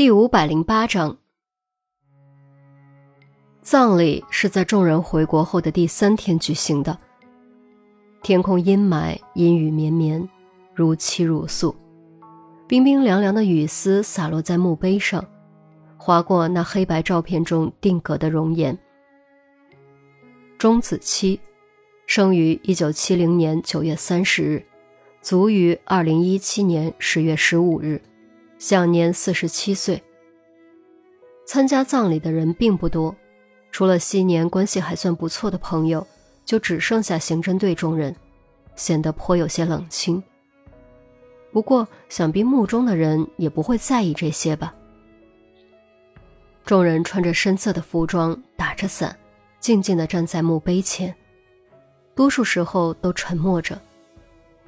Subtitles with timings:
[0.00, 1.18] 第五百零八章，
[3.60, 6.98] 葬礼是在众人回国后的第三天举行的。
[8.22, 10.26] 天空阴霾，阴雨绵绵，
[10.74, 11.76] 如泣如诉。
[12.66, 15.22] 冰冰凉凉的雨丝洒落在墓碑上，
[15.98, 18.78] 划过那黑白照片中定格的容颜。
[20.56, 21.38] 钟子期，
[22.06, 24.64] 生于一九七零年九月三十日，
[25.20, 28.00] 卒于二零一七年十月十五日。
[28.60, 30.00] 享年四十七岁。
[31.46, 33.16] 参加葬礼的人并不多，
[33.72, 36.06] 除了昔年关系还算不错的朋友，
[36.44, 38.14] 就只剩下刑侦队众人，
[38.76, 40.22] 显得颇有些冷清。
[41.50, 44.74] 不过，想必墓中的人也不会在意这些吧。
[46.66, 49.18] 众人穿着深色的服装，打着伞，
[49.58, 51.16] 静静地站在墓碑前，
[52.14, 53.80] 多数时候都沉默着，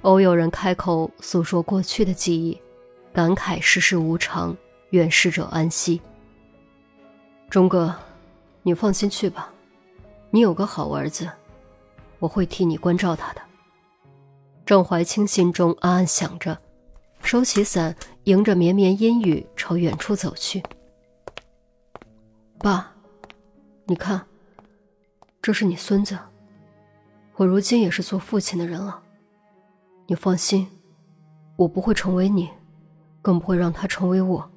[0.01, 2.59] 偶有人开口诉说过去的记忆。
[3.13, 4.57] 感慨世事无常，
[4.91, 6.01] 愿逝者安息。
[7.51, 7.95] 忠哥，
[8.63, 9.53] 你放心去吧，
[10.31, 11.31] 你有个好儿子，
[12.19, 13.43] 我会替你关照他的。
[14.65, 16.59] 郑怀清心中暗暗想着，
[17.23, 20.63] 收起伞，迎着绵绵阴雨朝远处走去。
[22.59, 22.95] 爸，
[23.85, 24.25] 你看，
[25.43, 26.19] 这是你孙子，
[27.35, 29.03] 我如今也是做父亲的人了。
[30.07, 30.67] 你放心，
[31.57, 32.49] 我不会成为你。
[33.23, 34.51] 更不会让他成为我。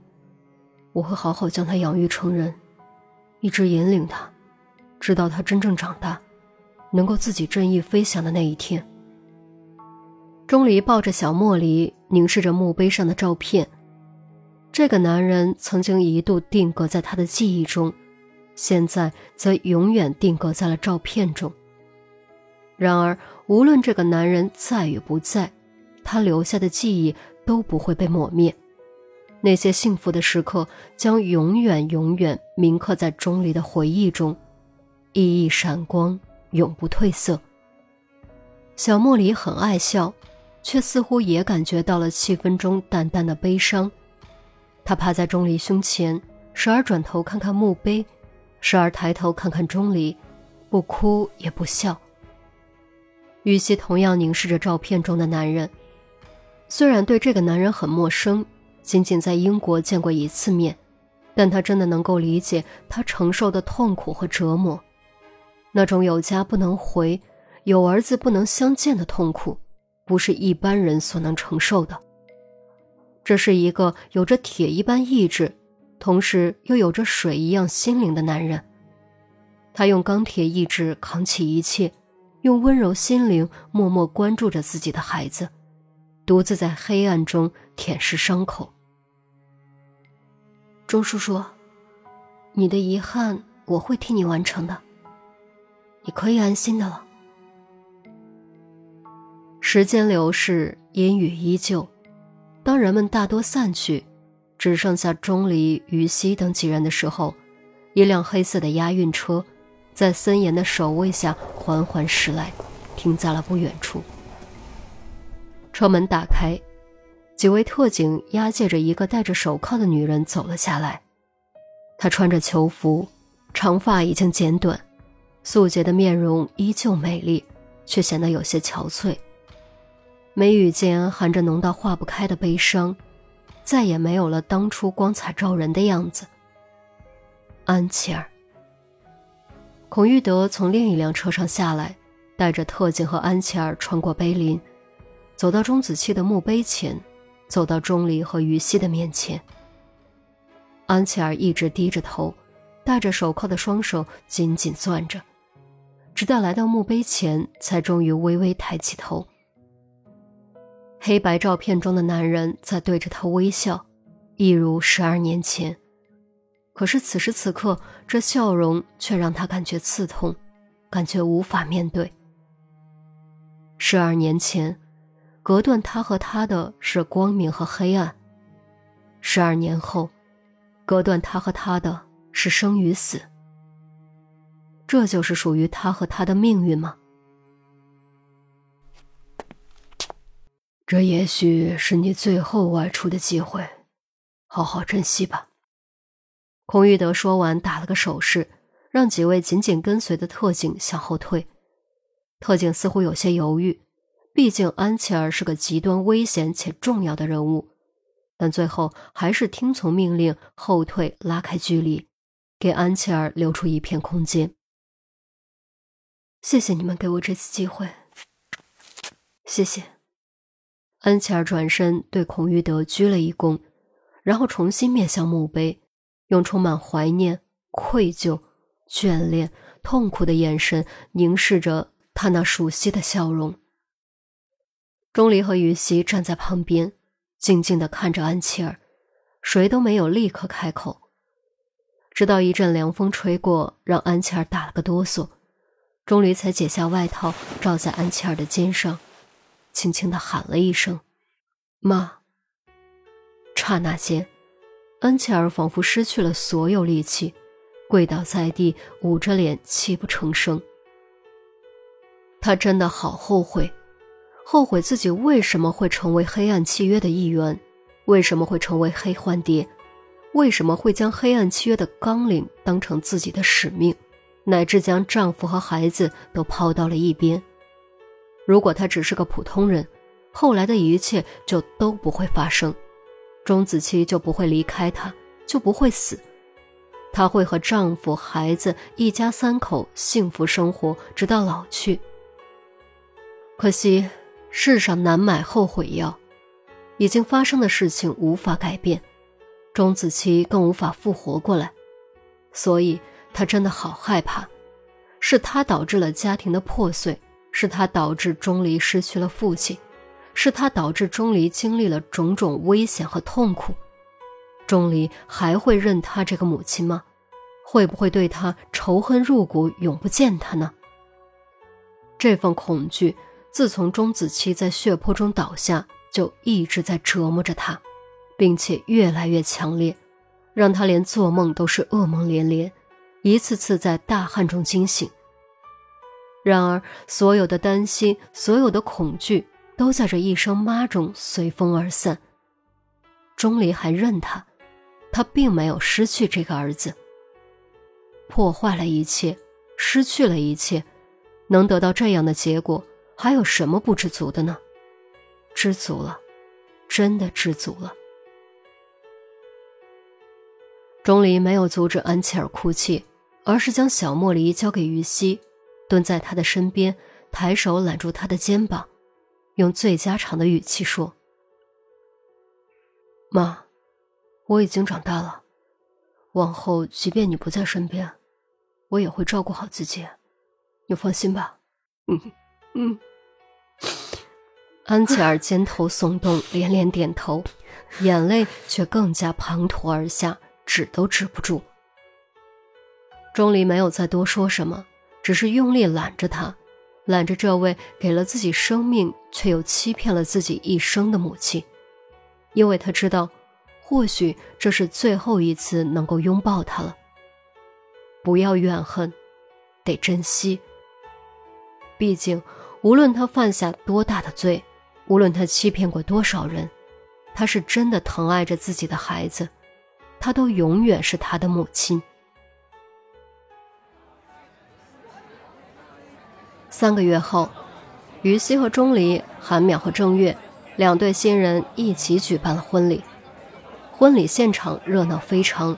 [0.91, 2.53] 我会好好将他养育成人，
[3.39, 4.29] 一直引领他，
[4.99, 6.19] 直到他真正长大，
[6.91, 8.85] 能够自己振翼飞翔的那一天。
[10.47, 13.67] 钟离抱着小莫离，凝视着墓碑上的照片。
[14.71, 17.93] 这个男人曾经一度定格在他的记忆中，
[18.55, 21.51] 现在则永远定格在了照片中。
[22.77, 25.51] 然而，无论这个男人在与不在，
[26.03, 27.15] 他留下的记忆。
[27.45, 28.53] 都不会被抹灭，
[29.41, 34.35] 那些幸福的时刻将永远永远铭刻在钟离的回忆中，
[35.13, 36.19] 熠熠闪光，
[36.51, 37.39] 永不褪色。
[38.75, 40.13] 小莫离很爱笑，
[40.61, 43.89] 却似乎也感觉到了气氛中淡淡的悲伤。
[44.83, 46.21] 他趴在钟离胸前，
[46.53, 48.05] 时而转头看看墓碑，
[48.59, 50.15] 时而抬头看看钟离，
[50.69, 51.97] 不哭也不笑。
[53.43, 55.69] 玉溪同样凝视着照片中的男人。
[56.67, 58.45] 虽然对这个男人很陌生，
[58.81, 60.75] 仅仅在英国见过一次面，
[61.35, 64.79] 但他真的能够理解他承受的痛苦和折磨，
[65.71, 67.21] 那种有家不能回、
[67.65, 69.57] 有儿子不能相见的痛苦，
[70.05, 71.99] 不是一般人所能承受的。
[73.23, 75.55] 这是一个有着铁一般意志，
[75.99, 78.63] 同时又有着水一样心灵的男人，
[79.73, 81.91] 他用钢铁意志扛起一切，
[82.41, 85.49] 用温柔心灵默默关注着自己的孩子。
[86.25, 88.73] 独自在黑暗中舔舐伤口。
[90.87, 91.43] 钟叔叔，
[92.53, 94.77] 你的遗憾我会替你完成的，
[96.03, 97.03] 你可以安心的了。
[99.61, 101.87] 时间流逝，阴雨依旧。
[102.63, 104.05] 当人们大多散去，
[104.57, 107.35] 只剩下钟离、于西等几人的时候，
[107.93, 109.45] 一辆黑色的押运车，
[109.93, 112.51] 在森严的守卫下缓缓驶来，
[112.95, 114.01] 停在了不远处。
[115.75, 116.57] 车门打开，
[117.35, 121.01] 几位特警押解着一个戴着手铐的女人走了下来。
[121.97, 123.05] 她穿着囚服，
[123.53, 124.79] 长发已经剪短，
[125.43, 127.43] 素洁的面容依旧美丽，
[127.85, 129.17] 却显得有些憔悴。
[130.33, 132.95] 眉宇间含着浓到化不开的悲伤，
[133.65, 136.25] 再也没有了当初光彩照人的样子。
[137.65, 138.25] 安琪儿，
[139.89, 141.93] 孔玉德从另一辆车上下来，
[142.37, 144.57] 带着特警和安琪儿穿过碑林。
[145.35, 146.99] 走到钟子期的墓碑前，
[147.47, 149.39] 走到钟离和于西的面前。
[150.85, 152.33] 安琪儿一直低着头，
[152.83, 155.21] 戴着手铐的双手紧紧攥着，
[156.13, 159.27] 直到来到墓碑前，才终于微微抬起头。
[161.01, 163.85] 黑白照片中的男人在对着他微笑，
[164.37, 165.75] 一如十二年前。
[166.73, 170.35] 可是此时此刻，这笑容却让他感觉刺痛，
[170.89, 172.11] 感觉无法面对。
[173.77, 174.79] 十二年前。
[175.45, 178.15] 隔断他和他的是光明和黑暗。
[179.21, 180.09] 十二年后，
[180.87, 182.01] 隔断他和他的
[182.31, 183.21] 是生与死。
[184.87, 186.97] 这就是属于他和他的命运吗？
[190.87, 193.69] 这也许是你最后外出的机会，
[194.47, 195.49] 好好珍惜吧。
[196.65, 198.49] 孔玉德说完，打了个手势，
[198.89, 201.45] 让几位紧紧跟随的特警向后退。
[202.39, 203.84] 特警似乎有些犹豫。
[204.35, 207.69] 毕竟安琪儿是个极端危险且重要的人物，
[208.35, 212.09] 但最后还是听从命令后退，拉开距离，
[212.59, 214.53] 给安琪儿留出一片空间。
[216.41, 217.89] 谢谢你们给我这次机会，
[219.45, 219.83] 谢谢。
[220.99, 223.61] 安琪儿转身对孔玉德鞠了一躬，
[224.21, 225.81] 然后重新面向墓碑，
[226.27, 227.39] 用充满怀念、
[227.71, 228.41] 愧疚、
[228.91, 233.57] 眷恋、痛苦的眼神凝视着他那熟悉的笑容。
[235.15, 236.91] 钟离和于西站在旁边。
[237.39, 238.81] 静静地看着安琪儿，
[239.41, 241.03] 谁都没有立刻开口。
[242.11, 245.29] 直到一阵凉风吹过，让安琪儿打了个哆嗦，
[246.05, 248.99] 钟离才解下外套罩在安琪儿的肩上，
[249.71, 250.99] 轻轻地喊了一声
[251.79, 252.17] “妈”。
[253.55, 254.27] 刹那间，
[254.99, 257.33] 安琪儿仿佛失去了所有力气，
[257.87, 260.61] 跪倒在地，捂着脸，泣不成声。
[262.41, 263.71] 他真的好后悔。
[264.47, 267.59] 后悔自己为什么会成为黑暗契约的一员，
[268.05, 269.67] 为什么会成为黑幻蝶，
[270.33, 273.95] 为什么会将黑暗契约的纲领当成自己的使命，
[274.43, 277.41] 乃至将丈夫和孩子都抛到了一边。
[278.45, 279.85] 如果她只是个普通人，
[280.31, 282.73] 后来的一切就都不会发生，
[283.43, 285.11] 钟子期就不会离开她，
[285.47, 286.19] 就不会死，
[287.11, 291.99] 她会和丈夫、孩子一家三口幸福生活，直到老去。
[293.57, 294.07] 可惜。
[294.57, 296.17] 世上难买后悔药，
[296.97, 299.01] 已经发生的事情无法改变，
[299.73, 301.73] 钟子期更无法复活过来，
[302.53, 302.97] 所以
[303.33, 304.47] 他真的好害怕。
[305.19, 307.19] 是他导致了家庭的破碎，
[307.51, 309.77] 是他导致钟离失去了父亲，
[310.33, 313.73] 是他导致钟离经历了种种危险和痛苦。
[314.65, 317.03] 钟离还会认他这个母亲吗？
[317.65, 320.71] 会不会对他仇恨入骨，永不见他呢？
[322.17, 323.13] 这份恐惧。
[323.55, 327.81] 自从钟子期在血泊中倒下，就一直在折磨着他，
[328.37, 329.95] 并且越来越强烈，
[330.53, 332.69] 让他连做梦都是噩梦连连，
[333.21, 335.09] 一次次在大汗中惊醒。
[336.43, 339.47] 然而，所有的担心，所有的恐惧，
[339.77, 342.17] 都在这一声“妈”中随风而散。
[343.37, 344.45] 钟离还认他，
[345.13, 346.93] 他并没有失去这个儿子。
[348.27, 349.37] 破坏了一切，
[349.77, 350.83] 失去了一切，
[351.47, 352.83] 能得到这样的结果。
[353.15, 354.57] 还有什么不知足的呢？
[355.53, 356.19] 知足了，
[356.89, 357.93] 真的知足了。
[361.01, 363.05] 钟离没有阻止安琪儿哭泣，
[363.43, 365.39] 而是将小茉莉交给于西，
[365.87, 366.97] 蹲在他的身边，
[367.31, 368.89] 抬手揽住他的肩膀，
[369.55, 371.13] 用最家常的语气说
[373.31, 373.65] ：“妈，
[374.47, 375.43] 我已经长大了，
[376.33, 378.11] 往后即便你不在身边，
[378.89, 380.05] 我也会照顾好自己，
[380.87, 381.59] 你放心吧。”
[382.11, 382.19] 嗯。
[382.77, 382.99] 嗯，
[384.85, 387.41] 安琪儿肩头耸动，连连点头，
[388.01, 391.61] 眼泪却更加滂沱而下，止都止不住。
[393.33, 394.85] 钟离没有再多说什么，
[395.23, 396.53] 只是用力揽着她，
[397.05, 401.63] 揽着这位给了自己生命却又欺骗了自己一生的母亲，
[402.55, 403.29] 因为他知道，
[403.81, 406.93] 或许这是最后一次能够拥抱她了。
[408.21, 409.13] 不要怨恨，
[409.85, 410.59] 得珍惜。
[411.97, 412.43] 毕竟。
[412.85, 414.63] 无论他犯下多大的罪，
[415.07, 416.69] 无论他欺骗过多少人，
[417.33, 419.49] 他是真的疼爱着自己的孩子，
[420.19, 421.99] 他都永远是他的母亲。
[426.69, 427.49] 三个月后，
[428.21, 430.37] 于西和钟离、韩淼和郑月
[430.75, 433.03] 两对新人一起举办了婚礼。
[433.93, 435.75] 婚礼现场热闹非常，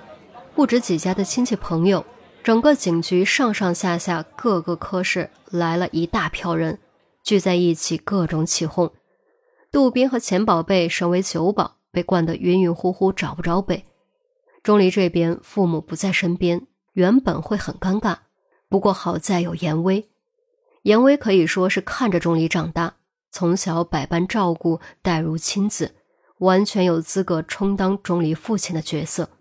[0.53, 2.05] 不止几家的亲戚朋友，
[2.43, 6.77] 整个警局上上下下各个科室来了一大票人。
[7.27, 8.93] 聚在一起，各种起哄。
[9.69, 13.83] 杜宾和钱宝贝身为酒保，被灌得晕晕乎乎，找不着北。
[14.63, 18.19] 钟离这边父母不在身边，原本会很尴尬。
[18.69, 20.07] 不过好在有严威，
[20.83, 22.95] 严威可以说是看着钟离长大，
[23.29, 25.95] 从小百般照顾，待如亲子，
[26.37, 29.31] 完全有资格充当钟离父亲的角色。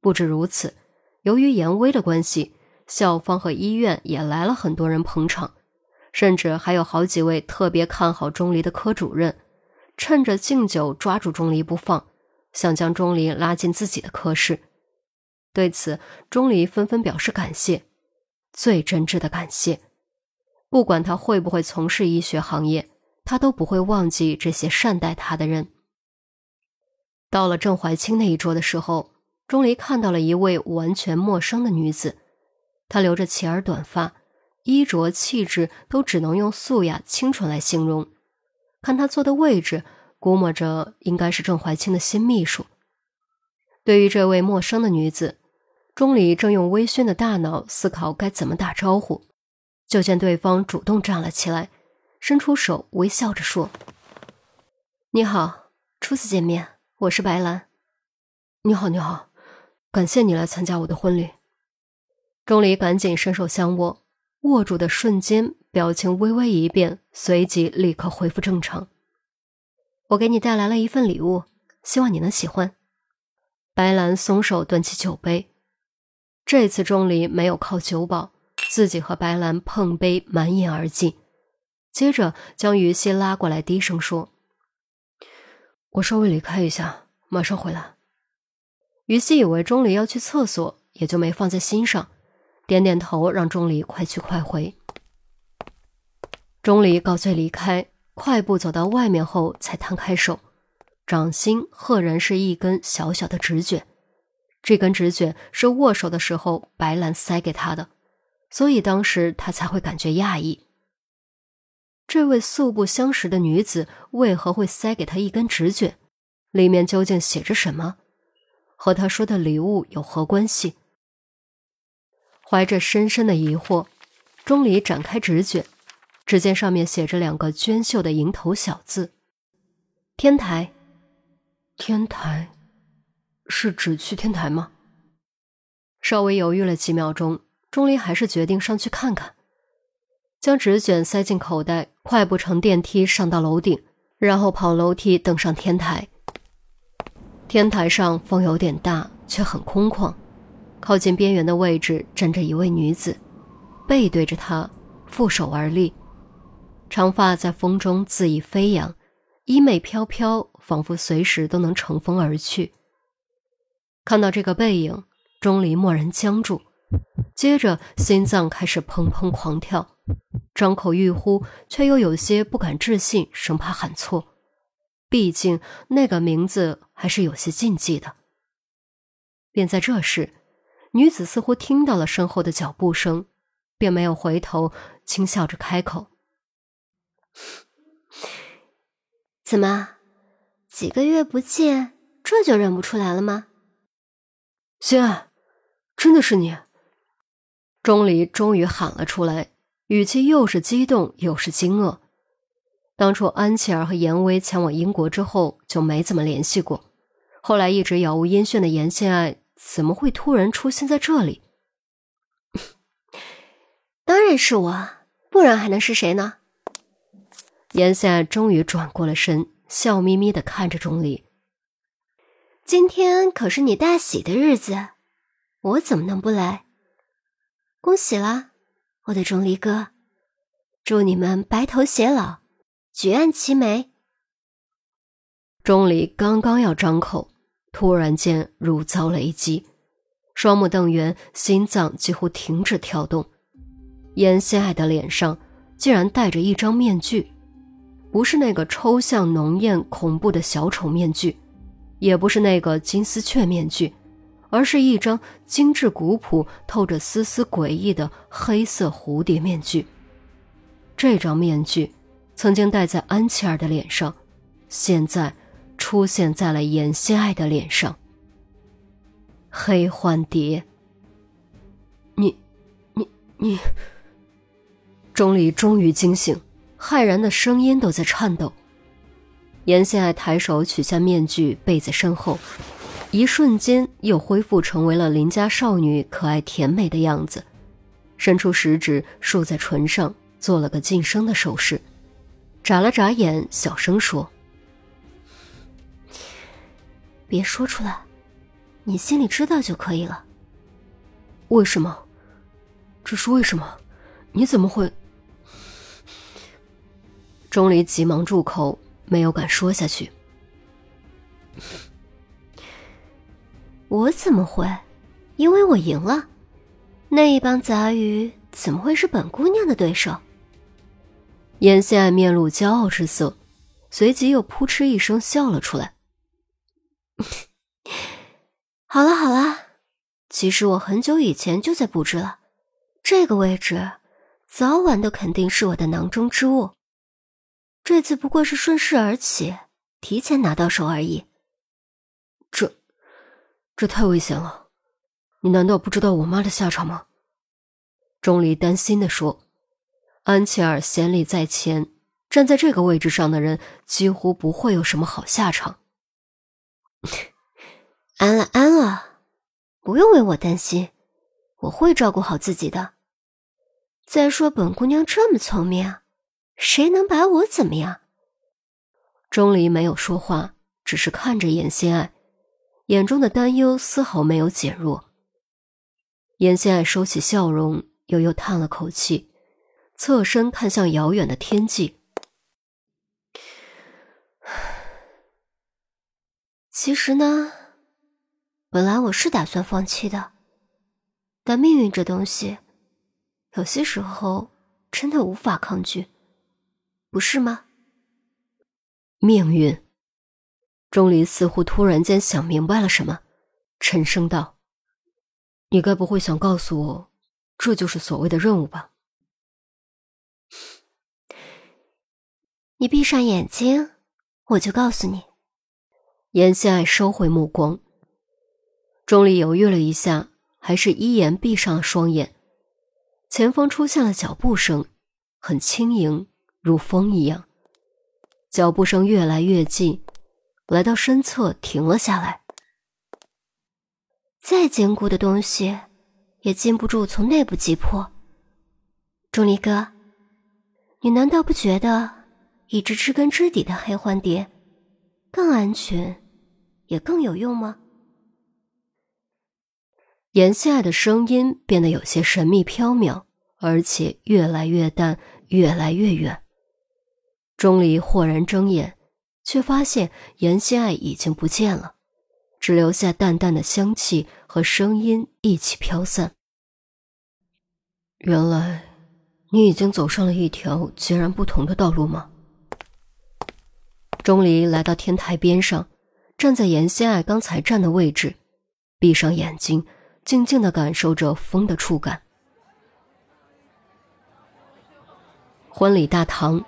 [0.00, 0.72] 不止如此，
[1.20, 2.54] 由于严威的关系，
[2.86, 5.52] 校方和医院也来了很多人捧场。
[6.12, 9.38] 甚至还有好几位特别看好钟离的科主任，
[9.96, 12.06] 趁着敬酒抓住钟离不放，
[12.52, 14.60] 想将钟离拉进自己的科室。
[15.52, 15.98] 对此，
[16.28, 17.84] 钟离纷纷表示感谢，
[18.52, 19.80] 最真挚的感谢。
[20.68, 22.88] 不管他会不会从事医学行业，
[23.24, 25.68] 他都不会忘记这些善待他的人。
[27.28, 29.10] 到了郑怀清那一桌的时候，
[29.48, 32.18] 钟离看到了一位完全陌生的女子，
[32.88, 34.14] 她留着齐耳短发。
[34.70, 38.06] 衣着气质都只能用素雅清纯来形容。
[38.80, 39.84] 看他坐的位置，
[40.18, 42.66] 估摸着应该是郑怀清的新秘书。
[43.82, 45.38] 对于这位陌生的女子，
[45.94, 49.22] 钟离正用微醺的大脑思考该怎么打招呼，
[49.88, 51.68] 就见对方主动站了起来，
[52.20, 53.70] 伸出手，微笑着说
[55.10, 57.66] ：“你好，初次见面，我是白兰。
[58.62, 59.30] 你好，你好，
[59.90, 61.30] 感谢你来参加我的婚礼。”
[62.46, 64.02] 钟离赶紧伸手相握，
[64.42, 68.88] 握住的瞬间，表情微微一变，随即立刻恢复正常。
[70.08, 71.44] 我给你带来了一份礼物，
[71.82, 72.74] 希望你能喜欢。
[73.74, 75.50] 白兰松手端起酒杯。
[76.44, 78.32] 这次钟离没有靠酒保，
[78.70, 81.16] 自己和白兰碰杯满饮而尽，
[81.92, 84.32] 接着将于西拉过来，低声说
[85.90, 87.94] ：“我稍微离开一下，马上回来。”
[89.06, 92.08] 于西以为钟离要去厕所，也就没放在心上，
[92.70, 94.76] 点点头，让钟离快去快回。
[96.62, 97.84] 钟离告罪离开，
[98.14, 100.38] 快步走到外面后，才摊开手，
[101.04, 103.84] 掌心赫然是一根小小的纸卷。
[104.62, 107.88] 这根纸卷是握手的时候白兰塞给他的，
[108.50, 110.68] 所以当时他才会感觉讶异。
[112.06, 115.96] 这位素不相识的女子为何会塞给他一根纸卷？
[116.52, 117.96] 里面究竟写着什么？
[118.76, 120.76] 和他说的礼物有何关系？
[122.50, 123.86] 怀着深深的疑惑，
[124.44, 125.64] 钟离展开纸卷，
[126.26, 129.12] 只见上面写着两个娟秀的蝇头小字
[130.18, 130.72] ：“天台。”
[131.78, 132.48] 天台。
[133.46, 134.72] 是指去天台吗？
[136.00, 137.38] 稍微犹豫了几秒钟，
[137.70, 139.36] 钟离还是决定上去看看。
[140.40, 143.80] 将纸卷塞进口袋，快步乘电梯上到楼顶，
[144.18, 146.08] 然后跑楼梯登上天台。
[147.46, 150.12] 天台上风有点大，却很空旷。
[150.80, 153.16] 靠近边缘的位置站着一位女子，
[153.86, 154.68] 背对着他，
[155.06, 155.92] 负手而立，
[156.88, 158.94] 长发在风中恣意飞扬，
[159.44, 162.72] 衣袂飘飘，仿佛随时都能乘风而去。
[164.04, 165.04] 看到这个背影，
[165.40, 166.62] 钟离蓦然僵住，
[167.34, 169.96] 接着心脏开始砰砰狂跳，
[170.54, 174.28] 张口欲呼，却又有些不敢置信，生怕喊错。
[175.08, 178.14] 毕竟那个名字还是有些禁忌的。
[179.52, 180.32] 便在这时，
[180.92, 183.26] 女子似乎听到了身后的脚步声，
[183.78, 184.72] 便没有回头，
[185.04, 186.08] 轻笑着开口
[189.44, 189.90] ：“怎么，
[190.68, 191.92] 几个月不见，
[192.24, 193.46] 这就认不出来了吗？”
[194.80, 195.28] 心爱，
[195.96, 196.56] 真的是你！
[197.82, 199.52] 钟离终于喊了出来，
[199.86, 201.98] 语气又是激动又是惊愕。
[202.96, 206.84] 当初安琪儿和严威前往英国之后就没怎么联系过，
[207.40, 211.42] 后来一直杳无音讯的严心爱怎么会突然出现在这里？
[214.04, 214.88] 当然是我，
[215.30, 216.38] 不然还能是谁呢？
[217.72, 221.24] 严夏终于转过了身，笑眯眯的看着钟离。
[222.64, 224.88] 今天可是你大喜的日子，
[225.60, 226.64] 我怎么能不来？
[227.80, 228.50] 恭喜了，
[229.04, 229.88] 我的钟离哥！
[230.82, 232.38] 祝你们白头偕老，
[232.92, 233.92] 举案齐眉。
[235.62, 237.29] 钟离刚刚要张口，
[237.72, 239.64] 突然间如遭雷击，
[240.34, 243.24] 双目瞪圆，心脏几乎停止跳动。
[244.14, 245.38] 严心爱的脸上
[245.76, 247.30] 竟然戴着一张面具，
[248.10, 251.36] 不是那个抽象浓艳、恐怖的小丑面具。
[252.00, 253.92] 也不是那个金丝雀面具，
[254.48, 259.84] 而是一张精致古朴、透着丝丝诡异的黑色蝴蝶面具。
[260.96, 261.92] 这张面具
[262.34, 264.14] 曾经戴在安琪儿的脸上，
[264.70, 265.34] 现在
[265.80, 267.96] 出现在了严心爱的脸上。
[269.48, 270.62] 黑幻蝶，
[272.14, 272.36] 你，
[272.94, 273.08] 你，
[273.38, 273.58] 你！
[275.12, 276.40] 钟离终于惊醒，
[276.78, 278.52] 骇然的声音都在颤抖。
[279.64, 282.38] 严心爱抬手取下面具，背在身后，
[283.10, 287.42] 一瞬间又恢复成为了邻家少女可爱甜美的样子，
[288.16, 291.80] 伸出食指竖在唇上，做了个噤声的手势，
[292.62, 294.30] 眨了眨眼，小声说
[297.30, 297.98] ：“别说出来，
[298.84, 300.24] 你心里知道就可以了。”
[301.48, 301.96] 为什么？
[303.02, 303.78] 这是为什么？
[304.32, 304.92] 你怎么会？
[307.48, 308.78] 钟离急忙住口。
[309.12, 310.08] 没有敢说下去。
[313.88, 314.64] 我怎么会？
[315.34, 316.28] 因为我赢了。
[317.08, 320.16] 那一帮杂鱼怎么会是本姑娘的对手？
[321.58, 323.36] 颜心爱面露骄傲之色，
[323.90, 325.94] 随即又扑哧一声笑了出来。
[328.86, 329.66] 好了好了，
[330.28, 332.40] 其实我很久以前就在布置了，
[333.02, 333.92] 这个位置
[334.46, 336.72] 早晚都肯定是我的囊中之物。
[337.84, 339.56] 这次不过是顺势而起，
[340.00, 341.26] 提前拿到手而已。
[342.50, 342.74] 这，
[343.76, 344.68] 这太危险了！
[345.40, 347.06] 你难道不知道我妈的下场吗？
[348.20, 349.40] 钟离担心的说。
[350.24, 351.90] 安琪儿先例在前，
[352.28, 355.79] 站在这个位置上的人几乎不会有什么好下场。
[358.18, 359.18] 安了，安了，
[359.80, 360.90] 不用为我担心，
[361.60, 362.94] 我会照顾好自己的。
[364.06, 365.96] 再说本姑娘这么聪明，
[366.56, 368.00] 谁能把我怎么样？
[369.30, 370.54] 钟离没有说话，
[370.84, 372.12] 只是看着严心爱，
[372.86, 375.04] 眼中的担忧丝毫没有减弱。
[376.38, 379.30] 严心爱收起笑容，悠悠叹了口气，
[379.94, 381.99] 侧身看向遥远的天际。
[386.72, 387.52] 其实呢，
[388.68, 390.30] 本来我是打算放弃的，
[391.42, 392.58] 但命运这东西。
[393.56, 394.52] 有些时候
[394.92, 396.06] 真的无法抗拒，
[397.10, 397.64] 不是吗？
[399.18, 399.84] 命运。
[400.92, 403.20] 钟离似乎突然间想明白了什么，
[403.80, 404.56] 沉声道
[405.70, 407.10] ：“你该不会想告诉我，
[407.58, 408.92] 这就是所谓的任务吧？”
[412.78, 413.90] 你闭上眼睛，
[414.46, 415.29] 我就告诉你。
[416.32, 417.80] 严心爱收回目光。
[419.04, 420.28] 钟离犹豫了一下，
[420.60, 422.36] 还是依言闭上了双眼。
[423.28, 424.84] 前方出现了脚步声，
[425.40, 426.28] 很轻盈，
[426.60, 427.46] 如风一样。
[428.48, 430.04] 脚步声越来越近，
[430.68, 432.42] 来到身侧停了下来。
[434.40, 435.80] 再坚固的东西，
[436.42, 438.12] 也禁不住从内部击破。
[439.32, 439.88] 钟离哥，
[441.00, 442.08] 你难道不觉得
[442.68, 444.48] 一只知根知底的黑幻蝶
[445.30, 446.22] 更安全，
[446.86, 447.78] 也更有用吗？
[450.32, 453.24] 严心爱的声音变得有些神秘飘渺，
[453.58, 455.18] 而且越来越淡，
[455.48, 456.42] 越来越远。
[457.56, 458.96] 钟离豁然睁眼，
[459.44, 461.94] 却发现严心爱已经不见了，
[462.58, 466.34] 只留下淡淡的香气和声音一起飘散。
[468.18, 468.84] 原来，
[469.50, 472.29] 你已经走上了一条截然不同的道路吗？
[474.22, 475.86] 钟离来到天台边上，
[476.36, 478.34] 站在严心爱刚才站的位置，
[478.98, 479.84] 闭上眼睛。
[480.22, 482.20] 静静的感受着风的触感。
[485.68, 486.62] 婚礼大堂，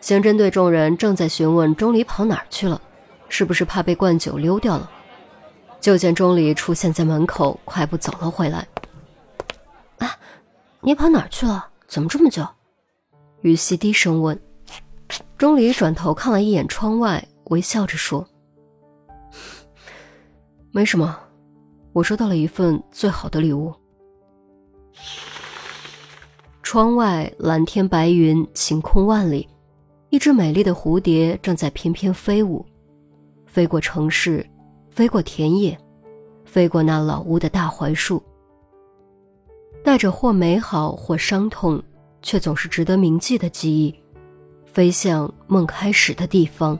[0.00, 2.80] 刑侦队众人正在询问钟离跑哪儿去了，
[3.28, 4.90] 是不是怕被灌酒溜掉了？
[5.80, 8.66] 就见钟离出现在门口，快步走了回来。
[9.98, 10.18] 啊，
[10.80, 11.68] 你跑哪儿去了？
[11.86, 12.44] 怎么这么久？
[13.42, 14.40] 于西低声问。
[15.44, 18.26] 钟离转头看了一眼窗外，微笑着说
[20.72, 21.20] ：“没什么。”
[21.92, 23.70] 我收到了一份最好的礼物。
[26.62, 29.46] 窗外蓝天白云，晴空万里，
[30.08, 32.64] 一只美丽的蝴蝶正在翩翩飞舞，
[33.46, 34.48] 飞过城市，
[34.90, 35.78] 飞过田野，
[36.46, 38.22] 飞过那老屋的大槐树，
[39.84, 41.82] 带着或美好或伤痛，
[42.22, 43.94] 却总是值得铭记的记忆，
[44.74, 46.76] 飞向梦开始的地方。